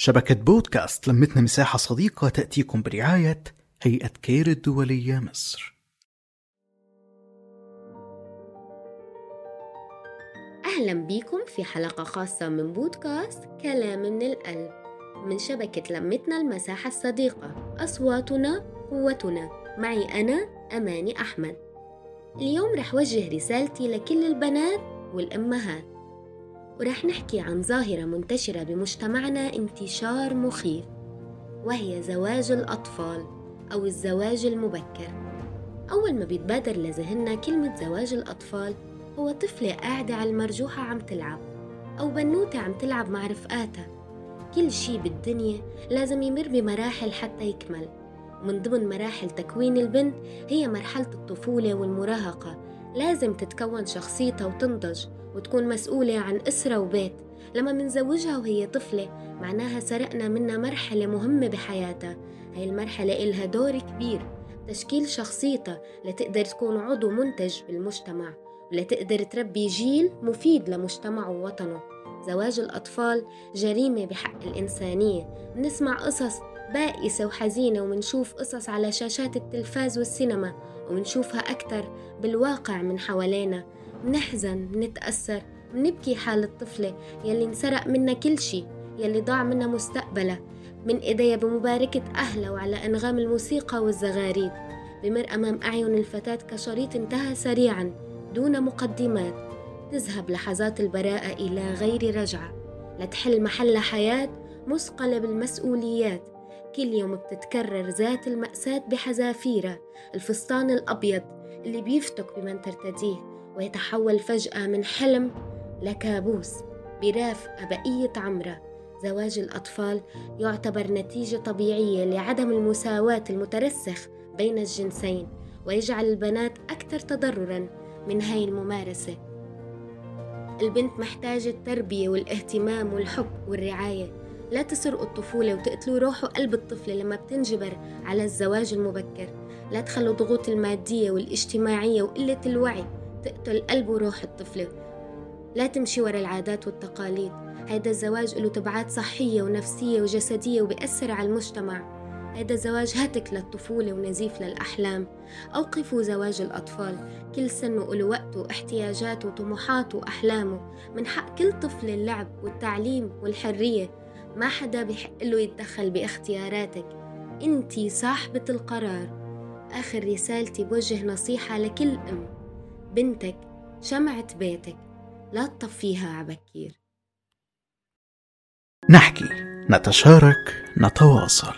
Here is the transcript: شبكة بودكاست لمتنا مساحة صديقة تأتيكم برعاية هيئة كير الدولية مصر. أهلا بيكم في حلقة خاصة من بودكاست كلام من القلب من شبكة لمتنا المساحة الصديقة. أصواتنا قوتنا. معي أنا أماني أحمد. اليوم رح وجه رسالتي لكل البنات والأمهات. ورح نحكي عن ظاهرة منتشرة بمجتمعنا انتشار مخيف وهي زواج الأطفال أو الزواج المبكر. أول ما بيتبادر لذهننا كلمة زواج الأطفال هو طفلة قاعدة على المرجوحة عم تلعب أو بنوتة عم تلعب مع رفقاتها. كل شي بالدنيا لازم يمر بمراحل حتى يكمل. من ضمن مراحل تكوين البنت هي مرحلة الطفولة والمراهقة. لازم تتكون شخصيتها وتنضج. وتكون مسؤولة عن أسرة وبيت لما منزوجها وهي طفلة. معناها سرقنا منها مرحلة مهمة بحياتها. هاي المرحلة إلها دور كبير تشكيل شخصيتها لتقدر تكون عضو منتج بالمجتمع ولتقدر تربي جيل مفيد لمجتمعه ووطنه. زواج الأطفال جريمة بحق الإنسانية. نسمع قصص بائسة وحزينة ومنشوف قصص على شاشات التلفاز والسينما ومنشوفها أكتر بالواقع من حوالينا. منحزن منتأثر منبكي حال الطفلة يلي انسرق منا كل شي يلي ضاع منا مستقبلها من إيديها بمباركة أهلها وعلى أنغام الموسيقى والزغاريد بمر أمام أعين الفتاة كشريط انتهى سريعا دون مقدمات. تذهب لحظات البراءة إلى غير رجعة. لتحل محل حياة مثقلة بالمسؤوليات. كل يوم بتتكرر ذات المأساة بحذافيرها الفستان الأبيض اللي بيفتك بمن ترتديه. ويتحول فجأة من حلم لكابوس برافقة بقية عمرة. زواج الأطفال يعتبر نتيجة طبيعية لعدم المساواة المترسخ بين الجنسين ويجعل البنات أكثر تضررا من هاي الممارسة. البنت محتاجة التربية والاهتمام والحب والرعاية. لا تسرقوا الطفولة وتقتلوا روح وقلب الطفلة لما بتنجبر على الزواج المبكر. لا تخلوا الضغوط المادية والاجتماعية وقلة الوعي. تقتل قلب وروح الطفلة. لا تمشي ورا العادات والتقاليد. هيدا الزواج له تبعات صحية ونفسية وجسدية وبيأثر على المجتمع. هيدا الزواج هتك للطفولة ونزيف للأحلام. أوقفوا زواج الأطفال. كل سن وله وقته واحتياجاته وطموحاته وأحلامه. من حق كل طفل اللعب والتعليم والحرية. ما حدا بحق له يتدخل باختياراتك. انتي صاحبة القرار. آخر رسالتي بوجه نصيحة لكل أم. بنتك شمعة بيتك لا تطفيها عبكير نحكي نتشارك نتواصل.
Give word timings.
شبكة 0.00 0.34
بودكاست 0.34 1.08
لمتنا 1.08 1.42
مساحة 1.42 1.76
صديقة 1.76 2.28
تأتيكم 2.28 2.82
برعاية 2.82 3.44
هيئة 3.82 4.10
كير 4.22 4.46
الدولية 4.46 5.18
مصر. 5.18 5.78
أهلا 10.64 10.92
بيكم 10.92 11.38
في 11.46 11.64
حلقة 11.64 12.04
خاصة 12.04 12.48
من 12.48 12.72
بودكاست 12.72 13.44
كلام 13.62 14.02
من 14.02 14.22
القلب 14.22 14.70
من 15.26 15.38
شبكة 15.38 15.94
لمتنا 15.94 16.40
المساحة 16.40 16.88
الصديقة. 16.88 17.76
أصواتنا 17.78 18.58
قوتنا. 18.90 19.50
معي 19.78 20.20
أنا 20.20 20.48
أماني 20.76 21.20
أحمد. 21.20 21.56
اليوم 22.36 22.74
رح 22.78 22.94
وجه 22.94 23.36
رسالتي 23.36 23.88
لكل 23.88 24.26
البنات 24.26 24.80
والأمهات. 25.14 25.97
ورح 26.80 27.04
نحكي 27.04 27.40
عن 27.40 27.62
ظاهرة 27.62 28.04
منتشرة 28.04 28.62
بمجتمعنا 28.62 29.54
انتشار 29.54 30.34
مخيف 30.34 30.84
وهي 31.64 32.02
زواج 32.02 32.52
الأطفال 32.52 33.24
أو 33.72 33.84
الزواج 33.84 34.46
المبكر. 34.46 35.12
أول 35.92 36.14
ما 36.14 36.24
بيتبادر 36.24 36.76
لذهننا 36.76 37.34
كلمة 37.34 37.76
زواج 37.76 38.14
الأطفال 38.14 38.74
هو 39.18 39.30
طفلة 39.30 39.74
قاعدة 39.74 40.14
على 40.14 40.30
المرجوحة 40.30 40.82
عم 40.82 40.98
تلعب 40.98 41.38
أو 42.00 42.08
بنوتة 42.08 42.58
عم 42.58 42.72
تلعب 42.72 43.10
مع 43.10 43.26
رفقاتها. 43.26 43.86
كل 44.54 44.72
شي 44.72 44.98
بالدنيا 44.98 45.60
لازم 45.90 46.22
يمر 46.22 46.48
بمراحل 46.48 47.12
حتى 47.12 47.44
يكمل. 47.44 47.88
من 48.44 48.62
ضمن 48.62 48.88
مراحل 48.88 49.30
تكوين 49.30 49.76
البنت 49.76 50.14
هي 50.48 50.68
مرحلة 50.68 51.10
الطفولة 51.14 51.74
والمراهقة. 51.74 52.58
لازم 52.96 53.34
تتكون 53.34 53.86
شخصيتها 53.86 54.46
وتنضج. 54.46 55.04
وتكون 55.38 55.68
مسؤولة 55.68 56.18
عن 56.18 56.40
أسرة 56.48 56.78
وبيت 56.78 57.12
لما 57.54 57.72
منزوجها 57.72 58.38
وهي 58.38 58.66
طفلة. 58.66 59.08
معناها 59.40 59.80
سرقنا 59.80 60.28
منها 60.28 60.56
مرحلة 60.56 61.06
مهمة 61.06 61.48
بحياتها. 61.48 62.16
هاي 62.54 62.64
المرحلة 62.64 63.24
إلها 63.24 63.44
دور 63.44 63.78
كبير 63.78 64.20
تشكيل 64.68 65.08
شخصيتها 65.08 65.80
لتقدر 66.04 66.44
تكون 66.44 66.76
عضو 66.76 67.10
منتج 67.10 67.54
بالمجتمع 67.68 68.34
ولتقدر 68.72 69.22
تربي 69.22 69.66
جيل 69.66 70.10
مفيد 70.22 70.68
لمجتمعه 70.68 71.30
ووطنه. 71.30 71.80
زواج 72.26 72.60
الأطفال 72.60 73.24
جريمة 73.54 74.06
بحق 74.06 74.46
الإنسانية. 74.46 75.52
نسمع 75.56 75.96
قصص 75.96 76.34
بائسة 76.74 77.26
وحزينة 77.26 77.82
ومنشوف 77.82 78.34
قصص 78.34 78.68
على 78.68 78.92
شاشات 78.92 79.36
التلفاز 79.36 79.98
والسينما 79.98 80.54
ومنشوفها 80.90 81.40
أكتر 81.40 81.84
بالواقع 82.22 82.82
من 82.82 82.98
حوالينا. 82.98 83.77
منحزن 84.04 84.68
منتأثر 84.72 85.42
منبكي 85.74 86.14
حال 86.16 86.44
الطفلة 86.44 86.94
يلي 87.24 87.44
انسرق 87.44 87.86
منا 87.86 88.12
كل 88.12 88.38
شي 88.38 88.64
يلي 88.98 89.20
ضاع 89.20 89.42
منا 89.42 89.66
مستقبلها 89.66 90.40
من 90.86 90.98
إيديها 90.98 91.36
بمباركة 91.36 92.02
أهلها 92.14 92.50
وعلى 92.50 92.86
أنغام 92.86 93.18
الموسيقى 93.18 93.82
والزغاريد 93.82 94.50
بمر 95.02 95.26
أمام 95.34 95.60
أعين 95.64 95.94
الفتاة 95.94 96.36
كشريط 96.36 96.96
انتهى 96.96 97.34
سريعا 97.34 97.92
دون 98.34 98.62
مقدمات. 98.62 99.34
تذهب 99.92 100.30
لحظات 100.30 100.80
البراءة 100.80 101.32
إلى 101.32 101.74
غير 101.74 102.20
رجعة. 102.20 102.54
لتحل 103.00 103.42
محل 103.42 103.78
حياة 103.78 104.28
مثقلة 104.66 105.18
بالمسؤوليات. 105.18 106.28
كل 106.76 106.94
يوم 106.94 107.16
بتتكرر 107.16 107.88
ذات 107.88 108.26
المأساة 108.26 108.78
بحذافيرها 108.78 109.78
الفستان 110.14 110.70
الأبيض 110.70 111.22
اللي 111.64 111.82
بيفتك 111.82 112.38
بمن 112.38 112.62
ترتديه. 112.62 113.37
ويتحول 113.58 114.18
فجأة 114.18 114.66
من 114.66 114.84
حلم 114.84 115.30
لكابوس 115.82 116.54
برافقة 117.02 117.68
بقية 117.70 118.12
عمرة. 118.16 118.62
زواج 119.04 119.38
الأطفال 119.38 120.00
يعتبر 120.38 120.92
نتيجة 120.92 121.36
طبيعية 121.36 122.04
لعدم 122.04 122.50
المساواة 122.50 123.24
المترسخ 123.30 124.08
بين 124.36 124.58
الجنسين 124.58 125.28
ويجعل 125.66 126.04
البنات 126.04 126.58
أكثر 126.70 126.98
تضررا 126.98 127.68
من 128.08 128.22
هاي 128.22 128.44
الممارسة. 128.44 129.16
البنت 130.62 130.98
محتاجة 130.98 131.48
التربية 131.48 132.08
والاهتمام 132.08 132.92
والحب 132.92 133.30
والرعاية. 133.48 134.12
لا 134.50 134.62
تسرقوا 134.62 135.04
الطفولة 135.04 135.54
وتقتلوا 135.54 135.98
روح 135.98 136.24
وقلب 136.24 136.54
الطفلة 136.54 136.94
لما 136.94 137.16
بتنجبر 137.16 137.78
على 138.04 138.24
الزواج 138.24 138.74
المبكر. 138.74 139.28
لا 139.72 139.80
تخلوا 139.80 140.12
الضغوط 140.12 140.48
المادية 140.48 141.10
والاجتماعية 141.10 142.02
وقلة 142.02 142.40
الوعي. 142.46 142.84
تقتل 143.24 143.60
قلب 143.70 143.88
وروح 143.88 144.22
الطفلة. 144.22 144.68
لا 145.56 145.66
تمشي 145.66 146.02
ورا 146.02 146.18
العادات 146.18 146.66
والتقاليد. 146.66 147.32
هيدا 147.68 147.90
الزواج 147.90 148.38
له 148.38 148.48
تبعات 148.48 148.90
صحية 148.90 149.42
ونفسية 149.42 150.02
وجسدية 150.02 150.62
وبيأثر 150.62 151.10
على 151.10 151.28
المجتمع. 151.28 151.98
هيدا 152.34 152.54
الزواج 152.54 152.94
هتك 152.96 153.32
للطفولة 153.32 153.92
ونزيف 153.92 154.40
للأحلام. 154.40 155.06
أوقفوا 155.54 156.02
زواج 156.02 156.40
الأطفال. 156.40 156.96
كل 157.34 157.50
سن 157.50 157.78
وله 157.78 158.04
وقته 158.04 158.40
واحتياجاته 158.40 159.28
وطموحاته 159.28 159.98
وأحلامه. 159.98 160.60
من 160.96 161.06
حق 161.06 161.38
كل 161.38 161.52
طفل 161.52 161.90
اللعب 161.90 162.28
والتعليم 162.42 163.12
والحرية. 163.22 163.90
ما 164.36 164.48
حدا 164.48 164.82
بحق 164.82 165.22
له 165.22 165.40
يتدخل 165.40 165.90
باختياراتك. 165.90 166.86
انتي 167.42 167.88
صاحبة 167.88 168.44
القرار. 168.48 169.18
آخر 169.72 170.12
رسالتي 170.12 170.64
بوجه 170.64 171.06
نصيحة 171.06 171.58
لكل 171.58 171.90
أم. 171.90 172.26
بنتك 172.98 173.36
شمعة 173.82 174.34
بيتك 174.34 174.76
لا 175.32 175.46
تطفيها 175.46 176.08
عبكير 176.08 176.80
نحكي 178.90 179.24
نتشارك 179.70 180.72
نتواصل. 180.78 181.46